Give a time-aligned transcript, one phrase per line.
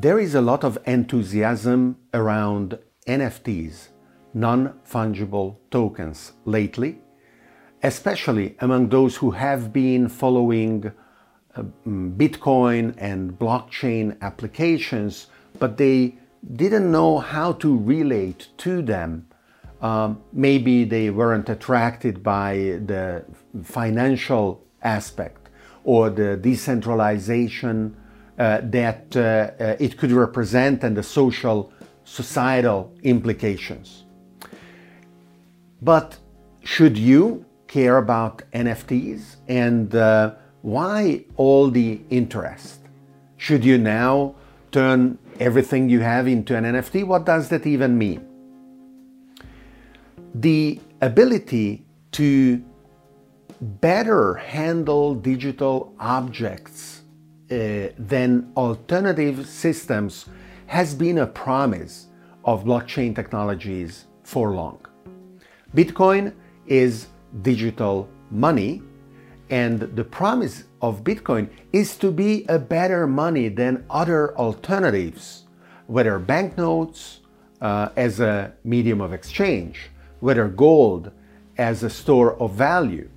[0.00, 3.88] There is a lot of enthusiasm around NFTs,
[4.32, 7.00] non fungible tokens, lately,
[7.82, 10.92] especially among those who have been following
[11.56, 15.26] mm, Bitcoin and blockchain applications,
[15.58, 16.16] but they
[16.54, 19.26] didn't know how to relate to them.
[19.82, 23.24] Um, maybe they weren't attracted by the
[23.64, 25.48] financial aspect
[25.82, 27.96] or the decentralization
[28.38, 29.20] that uh,
[29.62, 31.72] uh, it could represent and the social,
[32.04, 34.04] societal implications.
[35.82, 36.18] But
[36.62, 42.80] should you care about NFTs and uh, why all the interest?
[43.36, 44.34] Should you now
[44.72, 47.04] turn everything you have into an NFT?
[47.04, 48.24] What does that even mean?
[50.34, 52.62] The ability to
[53.60, 56.97] better handle digital objects
[57.50, 60.26] uh, than alternative systems
[60.66, 62.08] has been a promise
[62.44, 64.78] of blockchain technologies for long.
[65.74, 66.34] Bitcoin
[66.66, 67.08] is
[67.42, 68.82] digital money,
[69.50, 75.44] and the promise of Bitcoin is to be a better money than other alternatives,
[75.86, 77.20] whether banknotes
[77.60, 79.90] uh, as a medium of exchange,
[80.20, 81.10] whether gold
[81.56, 83.08] as a store of value.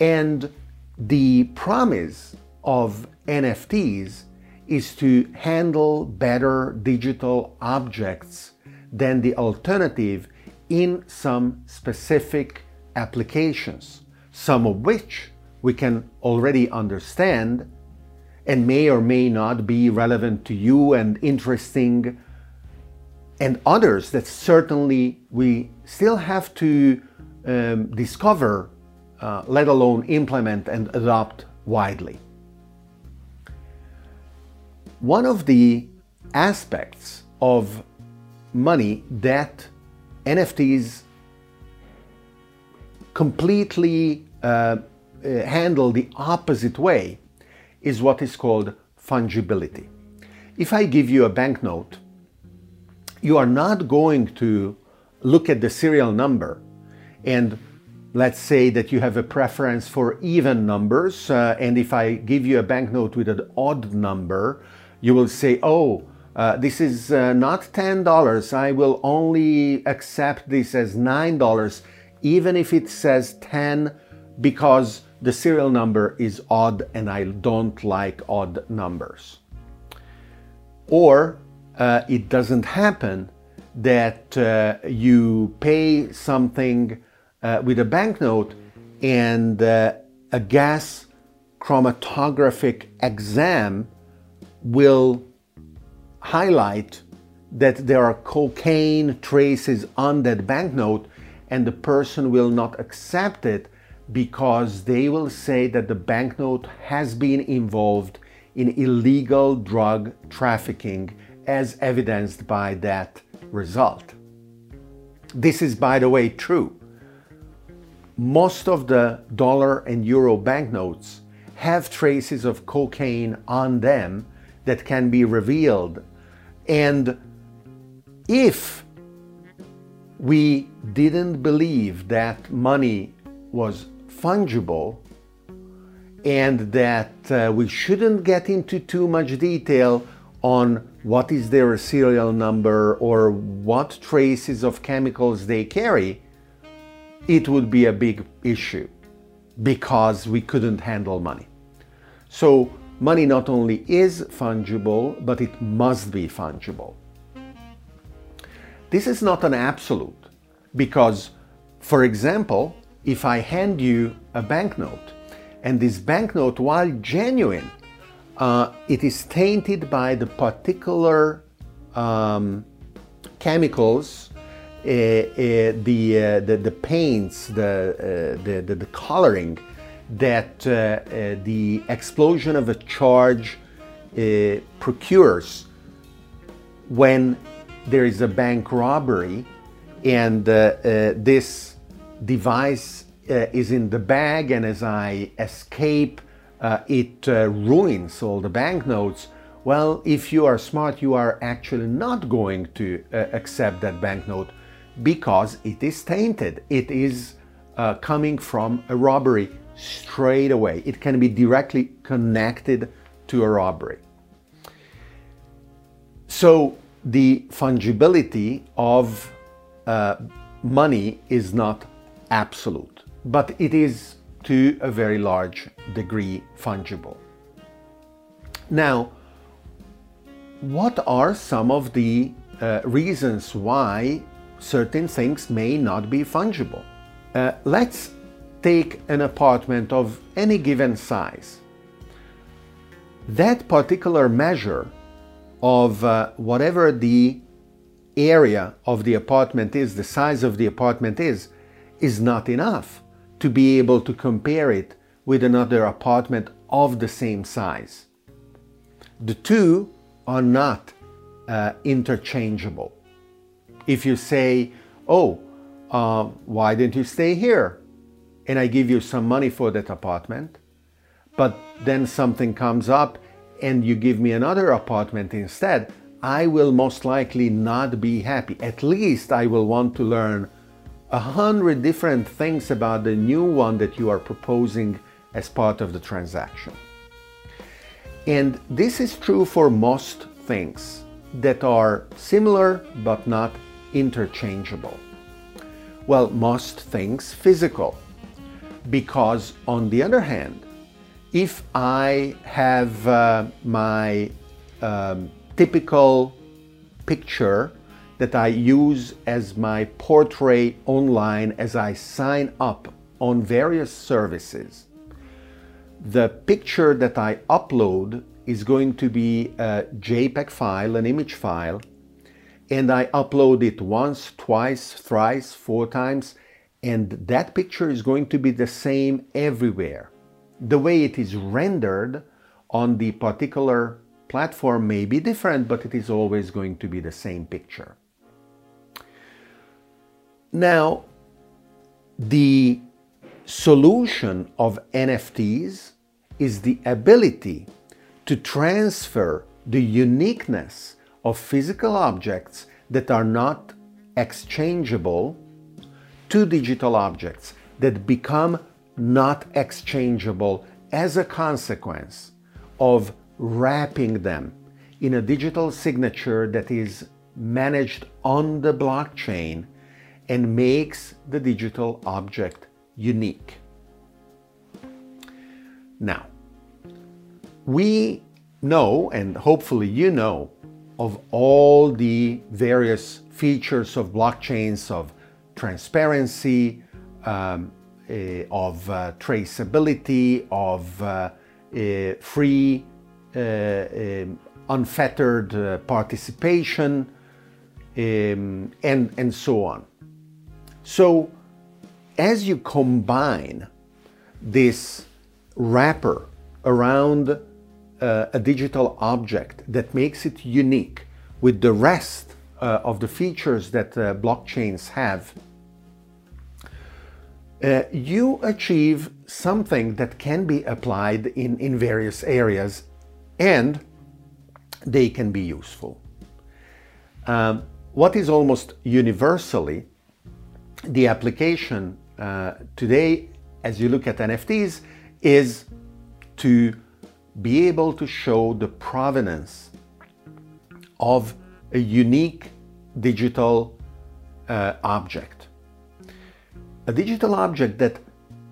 [0.00, 0.50] And
[0.98, 4.24] the promise of NFTs
[4.66, 8.52] is to handle better digital objects
[8.92, 10.28] than the alternative
[10.68, 12.62] in some specific
[12.96, 15.30] applications, some of which
[15.62, 17.70] we can already understand
[18.46, 22.18] and may or may not be relevant to you and interesting,
[23.40, 27.00] and others that certainly we still have to
[27.46, 28.70] um, discover,
[29.20, 32.18] uh, let alone implement and adopt widely.
[35.04, 35.86] One of the
[36.32, 37.82] aspects of
[38.54, 39.68] money that
[40.24, 41.02] NFTs
[43.12, 44.78] completely uh, uh,
[45.22, 47.18] handle the opposite way
[47.82, 49.88] is what is called fungibility.
[50.56, 51.98] If I give you a banknote,
[53.20, 54.74] you are not going to
[55.20, 56.62] look at the serial number
[57.24, 57.58] and
[58.14, 62.46] let's say that you have a preference for even numbers uh, and if I give
[62.46, 64.64] you a banknote with an odd number,
[65.04, 66.02] you will say, oh,
[66.34, 68.52] uh, this is uh, not $10.
[68.54, 71.82] I will only accept this as $9
[72.22, 73.94] even if it says 10
[74.40, 79.40] because the serial number is odd and I don't like odd numbers.
[80.88, 81.38] Or
[81.78, 83.28] uh, it doesn't happen
[83.74, 87.04] that uh, you pay something
[87.42, 88.54] uh, with a banknote
[89.02, 89.96] and uh,
[90.32, 91.08] a gas
[91.60, 93.88] chromatographic exam
[94.64, 95.22] will
[96.20, 97.02] highlight
[97.52, 101.06] that there are cocaine traces on that banknote
[101.48, 103.68] and the person will not accept it
[104.10, 108.18] because they will say that the banknote has been involved
[108.54, 111.14] in illegal drug trafficking
[111.46, 113.20] as evidenced by that
[113.50, 114.14] result.
[115.34, 116.78] This is, by the way, true.
[118.16, 121.22] Most of the dollar and euro banknotes
[121.56, 124.26] have traces of cocaine on them
[124.64, 126.02] that can be revealed.
[126.68, 127.18] And
[128.28, 128.84] if
[130.18, 133.14] we didn't believe that money
[133.52, 134.96] was fungible
[136.24, 140.06] and that uh, we shouldn't get into too much detail
[140.40, 146.22] on what is their serial number or what traces of chemicals they carry,
[147.28, 148.88] it would be a big issue
[149.62, 151.46] because we couldn't handle money.
[152.28, 152.70] So,
[153.00, 156.94] money not only is fungible, but it must be fungible.
[158.90, 160.26] This is not an absolute
[160.76, 161.30] because,
[161.80, 165.12] for example, if I hand you a banknote
[165.62, 167.70] and this banknote, while genuine,
[168.36, 171.42] uh, it is tainted by the particular
[171.94, 172.64] um,
[173.38, 174.30] chemicals,
[174.84, 179.58] uh, uh, the, uh, the, the paints, the, uh, the, the, the, coloring
[180.10, 181.00] that uh,
[181.44, 183.58] the explosion of a charge
[184.78, 185.66] procures
[186.88, 187.36] when
[187.86, 189.44] there is a bank robbery
[190.04, 191.76] and uh, uh, this
[192.24, 196.20] device uh, is in the bag and as I escape
[196.60, 199.28] uh, it uh, ruins all the banknotes.
[199.64, 204.50] Well if you are smart you are actually not going to uh, accept that banknote
[205.02, 206.62] because it is tainted.
[206.70, 207.34] It is
[208.00, 212.92] coming from a robbery straight away it can be directly connected
[213.26, 213.98] to a robbery
[216.34, 219.30] So the fungibility of
[219.86, 220.16] uh,
[220.64, 221.84] money is not
[222.30, 227.16] absolute, but it is to a very large degree fungible.
[228.68, 229.12] Now,
[230.60, 234.20] what are some of the uh, reasons why
[234.58, 236.82] certain things may not be fungible?
[237.34, 238.10] Uh, let's
[238.64, 241.60] take an apartment of any given size.
[243.28, 244.90] That particular measure
[245.62, 247.42] of uh, whatever the
[248.16, 251.48] area of the apartment is, the size of the apartment is,
[252.00, 253.02] is not enough
[253.40, 254.94] to be able to compare it
[255.26, 258.06] with another apartment of the same size.
[259.20, 259.92] The two
[260.26, 260.90] are not
[261.48, 262.92] uh, interchangeable.
[263.86, 264.72] If you say,
[265.06, 265.38] oh,
[265.90, 267.83] uh, why didn't you stay here?
[268.46, 270.58] And I give you some money for that apartment,
[271.36, 273.18] but then something comes up
[273.62, 275.92] and you give me another apartment instead,
[276.22, 278.56] I will most likely not be happy.
[278.60, 280.50] At least I will want to learn
[281.10, 284.98] a hundred different things about the new one that you are proposing
[285.34, 286.72] as part of the transaction.
[288.26, 291.04] And this is true for most things
[291.40, 293.52] that are similar but not
[293.92, 294.98] interchangeable.
[296.06, 297.98] Well, most things physical.
[298.90, 300.64] Because on the other hand,
[301.32, 304.30] if I have uh, my
[304.82, 306.34] um, typical
[307.06, 307.72] picture
[308.18, 314.86] that I use as my portrait online as I sign up on various services.
[316.00, 321.80] The picture that I upload is going to be a JPEG file, an image file,
[322.70, 326.34] and I upload it once, twice, thrice, four times,
[326.84, 330.10] and that picture is going to be the same everywhere.
[330.60, 332.22] The way it is rendered
[332.68, 337.10] on the particular platform may be different, but it is always going to be the
[337.10, 337.96] same picture.
[340.52, 341.06] Now,
[342.18, 342.80] the
[343.46, 345.92] solution of NFTs
[346.38, 347.66] is the ability
[348.26, 353.72] to transfer the uniqueness of physical objects that are not
[354.18, 355.36] exchangeable
[356.34, 358.58] to digital objects that become
[358.96, 362.32] not exchangeable as a consequence
[362.80, 364.52] of wrapping them
[365.00, 369.64] in a digital signature that is managed on the blockchain
[370.28, 372.66] and makes the digital object
[372.96, 373.58] unique.
[376.00, 376.26] Now,
[377.64, 378.24] we
[378.60, 380.50] know, and hopefully you know,
[380.98, 385.12] of all the various features of blockchains of
[385.54, 386.82] transparency,
[387.24, 387.72] um,
[388.10, 391.30] uh, of uh, traceability, of uh,
[392.20, 392.84] free,
[393.34, 397.06] um, unfettered participation,
[397.96, 399.86] um, and, and so on.
[400.82, 401.30] So,
[402.18, 403.66] as you combine
[404.42, 405.06] this
[405.56, 406.28] wrapper
[406.66, 407.30] around
[408.00, 411.06] uh, a digital object that makes it unique
[411.40, 412.33] with the rest
[412.64, 415.34] uh, of the features that uh, blockchains have,
[417.62, 422.84] uh, you achieve something that can be applied in, in various areas
[423.38, 423.84] and
[424.86, 426.00] they can be useful.
[427.26, 429.84] Um, what is almost universally
[430.84, 433.28] the application uh, today,
[433.62, 434.80] as you look at NFTs,
[435.20, 435.66] is
[436.38, 436.74] to
[437.42, 439.70] be able to show the provenance
[440.98, 441.34] of
[441.72, 442.50] a unique
[443.00, 443.76] digital
[444.48, 445.48] uh, object.
[446.86, 447.98] A digital object that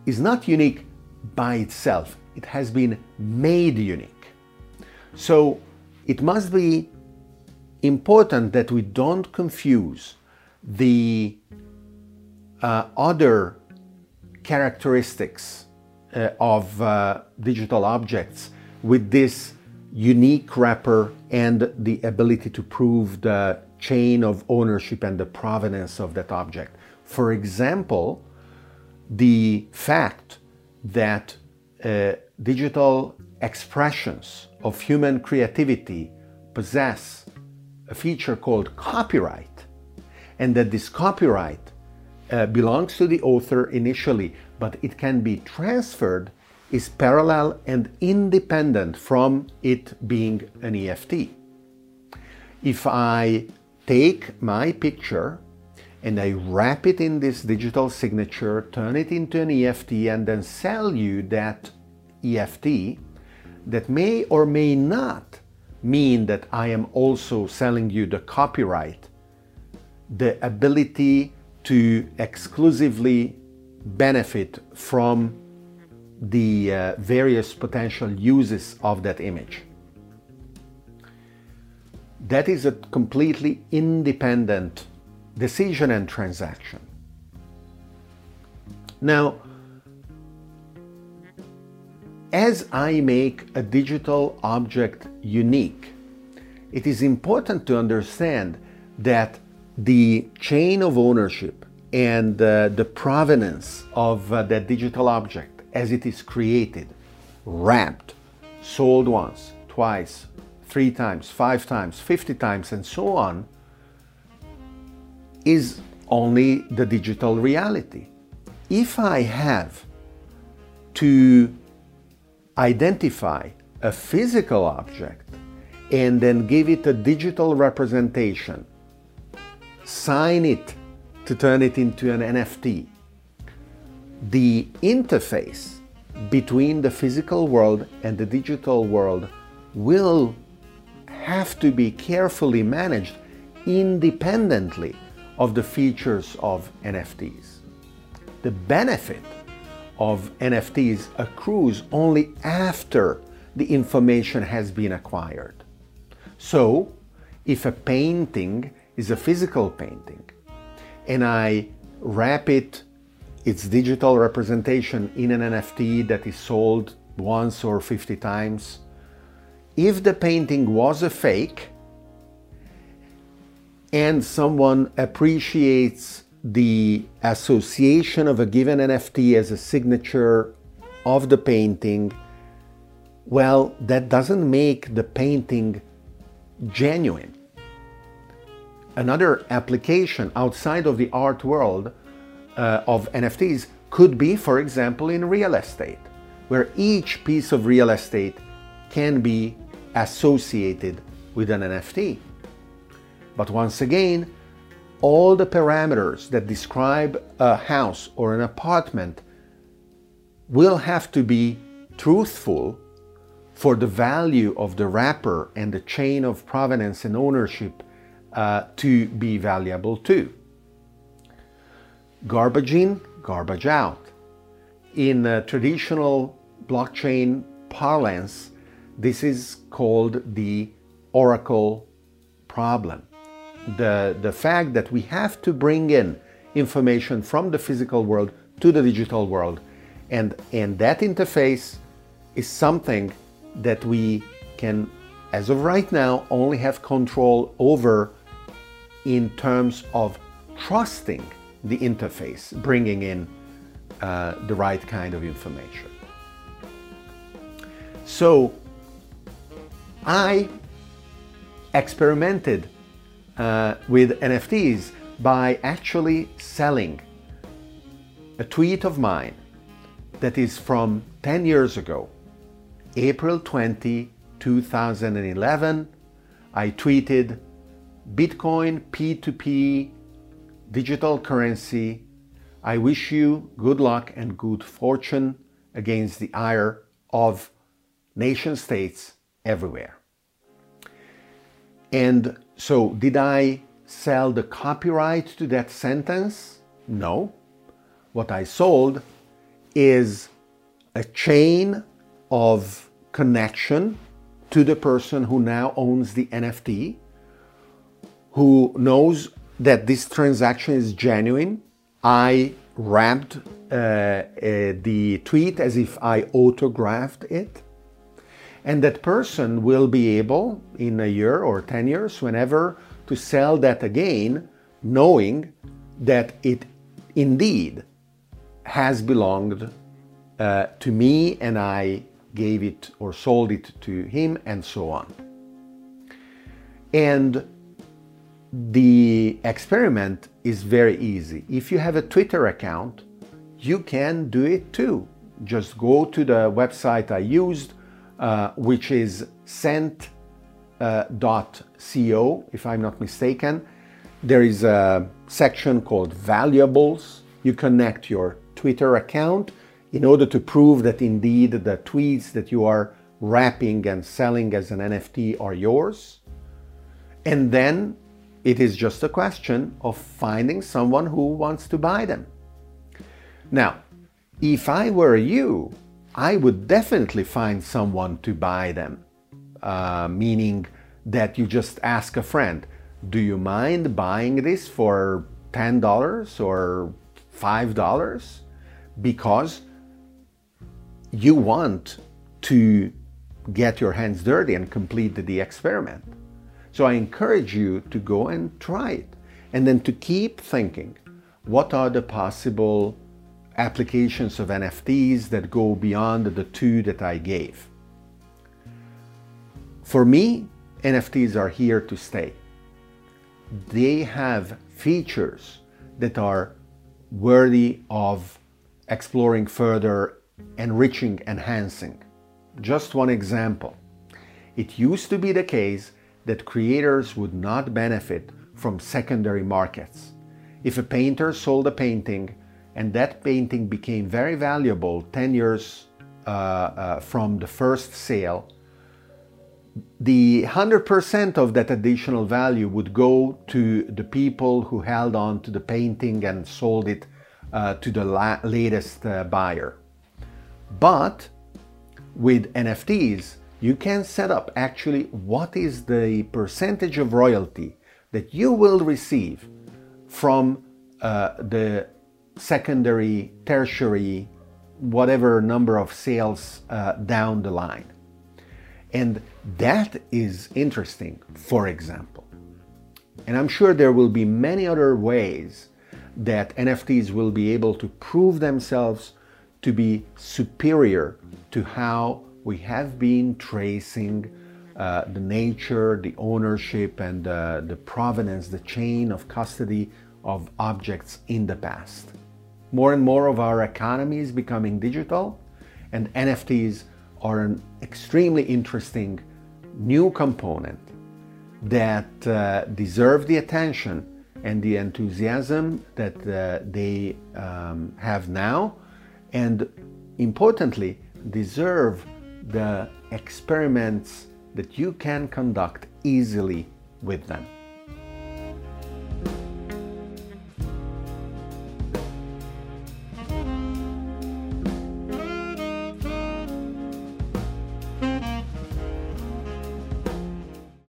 [0.06, 0.86] is not unique
[1.34, 4.26] by itself, it has been made unique.
[5.14, 5.60] So
[6.06, 6.88] it must be
[7.82, 10.14] important that we don't confuse
[10.62, 11.36] the
[12.62, 13.56] uh, other
[14.42, 15.66] characteristics
[16.14, 18.50] uh, of uh, digital objects
[18.82, 19.54] with this
[19.92, 26.14] unique wrapper and the ability to prove the chain of ownership and the provenance of
[26.14, 26.76] that object.
[27.04, 28.24] For example,
[29.10, 30.38] the fact
[30.84, 31.36] that
[31.84, 32.12] uh,
[32.42, 36.12] digital expressions of human creativity
[36.54, 37.26] possess
[37.88, 39.66] a feature called copyright,
[40.38, 41.72] and that this copyright
[42.30, 46.30] uh, belongs to the author initially, but it can be transferred,
[46.70, 51.30] is parallel and independent from it being an NFT.
[52.62, 53.46] If I
[53.92, 55.38] take my picture
[56.02, 60.42] and I wrap it in this digital signature, turn it into an NFT, and then
[60.42, 61.70] sell you that
[62.24, 62.98] NFT
[63.66, 65.38] that may or may not
[65.82, 69.02] mean that I am also selling you the copyright,
[70.22, 71.34] the ability
[71.64, 73.36] to exclusively
[74.06, 75.14] benefit from
[76.34, 79.62] the uh, various potential uses of that image.
[82.28, 84.86] That is a completely independent
[85.36, 86.80] decision and transaction.
[89.00, 89.34] Now,
[92.32, 95.92] as I make a digital object unique,
[96.70, 98.56] it is important to understand
[98.98, 99.38] that
[99.76, 106.06] the chain of ownership and uh, the provenance of uh, that digital object as it
[106.06, 106.88] is created,
[107.44, 108.14] wrapped,
[108.62, 110.26] sold once, twice,
[110.72, 113.46] three times, five times, 50 times, and so on,
[115.44, 118.06] is only the digital reality.
[118.70, 119.84] If I have
[120.94, 121.54] to
[122.56, 123.50] identify
[123.82, 125.28] a physical object
[125.90, 128.64] and then give it a digital representation,
[129.84, 130.74] sign it
[131.26, 132.86] to turn it into an NFT,
[134.30, 135.80] the interface
[136.30, 139.28] between the physical world and the digital world
[139.74, 140.34] will
[141.22, 143.14] have to be carefully managed
[143.66, 144.96] independently
[145.38, 147.58] of the features of NFTs.
[148.42, 149.22] The benefit
[149.98, 153.22] of NFTs accrues only after
[153.54, 155.64] the information has been acquired.
[156.38, 156.92] So,
[157.44, 160.24] if a painting is a physical painting
[161.06, 161.68] and I
[162.00, 162.82] wrap it
[163.44, 168.78] its digital representation in an NFT that is sold once or 50 times.
[169.76, 171.68] If the painting was a fake
[173.92, 180.54] and someone appreciates the association of a given NFT as a signature
[181.06, 182.12] of the painting,
[183.24, 185.80] well, that doesn't make the painting
[186.68, 187.34] genuine.
[188.96, 191.92] Another application outside of the art world
[192.58, 195.98] uh, of NFTs could be, for example, in real estate,
[196.48, 198.36] where each piece of real estate
[198.92, 199.56] can be
[199.96, 201.00] associated
[201.34, 202.18] with an NFT.
[203.36, 204.32] But once again,
[205.00, 209.22] all the parameters that describe a house or an apartment
[210.48, 211.58] will have to be
[211.96, 212.78] truthful
[213.54, 217.82] for the value of the wrapper and the chain of provenance and ownership
[218.34, 220.32] uh, to be valuable too
[222.26, 223.98] garbage in, garbage out.
[224.94, 228.51] In traditional blockchain parlance,
[229.02, 230.70] this is called the
[231.12, 231.88] oracle
[232.46, 233.02] problem.
[233.76, 236.20] The, the fact that we have to bring in
[236.54, 239.60] information from the physical world to the digital world.
[240.10, 241.76] And, and that interface
[242.36, 243.12] is something
[243.56, 244.22] that we
[244.56, 244.88] can,
[245.32, 248.12] as of right now, only have control over
[249.04, 250.16] in terms of
[250.56, 251.26] trusting
[251.64, 253.26] the interface, bringing in
[254.00, 255.90] uh, the right kind of information.
[258.04, 258.52] So
[260.04, 260.48] I
[261.74, 262.68] experimented
[263.38, 264.90] uh, with NFTs
[265.20, 267.00] by actually selling
[268.40, 269.34] a tweet of mine
[270.18, 272.08] that is from 10 years ago,
[272.96, 275.88] April 20, 2011.
[276.52, 277.38] I tweeted
[278.16, 279.92] Bitcoin P2P
[280.72, 282.04] digital currency.
[282.64, 285.38] I wish you good luck and good fortune
[285.74, 287.52] against the ire of
[288.16, 289.96] nation states everywhere.
[291.92, 296.60] And so, did I sell the copyright to that sentence?
[296.88, 297.32] No.
[298.12, 299.02] What I sold
[299.74, 300.28] is
[300.94, 301.82] a chain
[302.30, 303.98] of connection
[304.50, 306.96] to the person who now owns the NFT,
[308.32, 309.30] who knows
[309.60, 311.62] that this transaction is genuine.
[312.02, 313.38] I wrapped
[313.70, 314.24] uh, uh,
[314.82, 317.62] the tweet as if I autographed it.
[318.64, 322.76] And that person will be able, in a year or 10 years, whenever,
[323.06, 324.48] to sell that again,
[324.82, 325.52] knowing
[326.00, 326.64] that it
[327.14, 327.84] indeed
[328.64, 329.72] has belonged
[330.38, 332.02] uh, to me and I
[332.34, 335.12] gave it or sold it to him and so on.
[336.94, 337.46] And
[338.52, 341.44] the experiment is very easy.
[341.48, 343.02] If you have a Twitter account,
[343.58, 345.06] you can do it too.
[345.44, 347.72] Just go to the website I used,
[348.22, 350.08] uh, which is cent.co,
[350.80, 351.04] uh,
[352.52, 353.66] if I'm not mistaken.
[354.22, 357.22] There is a section called Valuables.
[357.42, 359.50] You connect your Twitter account
[359.92, 364.70] in order to prove that indeed the tweets that you are wrapping and selling as
[364.70, 366.20] an NFT are yours.
[367.24, 367.96] And then
[368.44, 372.28] it is just a question of finding someone who wants to buy them.
[373.50, 373.82] Now,
[374.40, 375.72] if I were you,
[376.14, 379.04] I would definitely find someone to buy them,
[379.62, 380.66] uh, meaning
[381.06, 382.66] that you just ask a friend,
[383.08, 386.94] do you mind buying this for $10 or
[387.34, 388.40] $5?
[389.00, 389.62] Because
[391.12, 391.98] you want
[392.42, 392.92] to
[393.54, 396.04] get your hands dirty and complete the, the experiment.
[396.72, 399.14] So I encourage you to go and try it
[399.52, 400.96] and then to keep thinking
[401.44, 402.96] what are the possible
[403.56, 407.68] applications of NFTs that go beyond the two that I gave.
[409.82, 410.48] For me,
[410.82, 412.32] NFTs are here to stay.
[413.68, 415.58] They have features
[415.98, 416.52] that are
[417.10, 418.38] worthy of
[418.88, 420.18] exploring further,
[420.56, 422.02] enriching, enhancing.
[422.60, 423.76] Just one example.
[424.56, 425.92] It used to be the case
[426.24, 430.12] that creators would not benefit from secondary markets.
[430.64, 432.34] If a painter sold a painting
[432.74, 435.86] and that painting became very valuable 10 years
[436.26, 438.48] uh, uh, from the first sale,
[440.00, 445.50] the 100% of that additional value would go to the people who held on to
[445.50, 447.06] the painting and sold it
[447.52, 449.78] uh, to the la latest uh, buyer.
[450.80, 451.28] But
[452.14, 457.76] with NFTs, you can set up actually what is the percentage of royalty
[458.10, 459.48] that you will receive
[460.08, 460.62] from
[461.00, 461.88] uh, the
[462.36, 464.28] secondary, tertiary,
[464.78, 467.92] whatever number of sales uh, down the line.
[468.92, 469.22] And
[469.58, 472.26] that is interesting, for example.
[473.26, 475.68] And I'm sure there will be many other ways
[476.16, 479.12] that NFTs will be able to prove themselves
[479.62, 481.18] to be superior
[481.52, 484.30] to how we have been tracing
[484.76, 489.90] uh, the nature, the ownership, and uh, the provenance, the chain of custody
[490.24, 492.08] of objects in the past.
[492.72, 495.38] More and more of our economy is becoming digital,
[495.92, 496.84] and NFTs
[497.20, 499.20] are an extremely interesting
[499.74, 500.78] new component
[501.62, 508.74] that uh, deserve the attention and the enthusiasm that uh, they um, have now,
[509.32, 509.68] and
[510.18, 510.98] importantly,
[511.30, 512.04] deserve
[512.48, 516.66] the experiments that you can conduct easily
[517.02, 517.46] with them.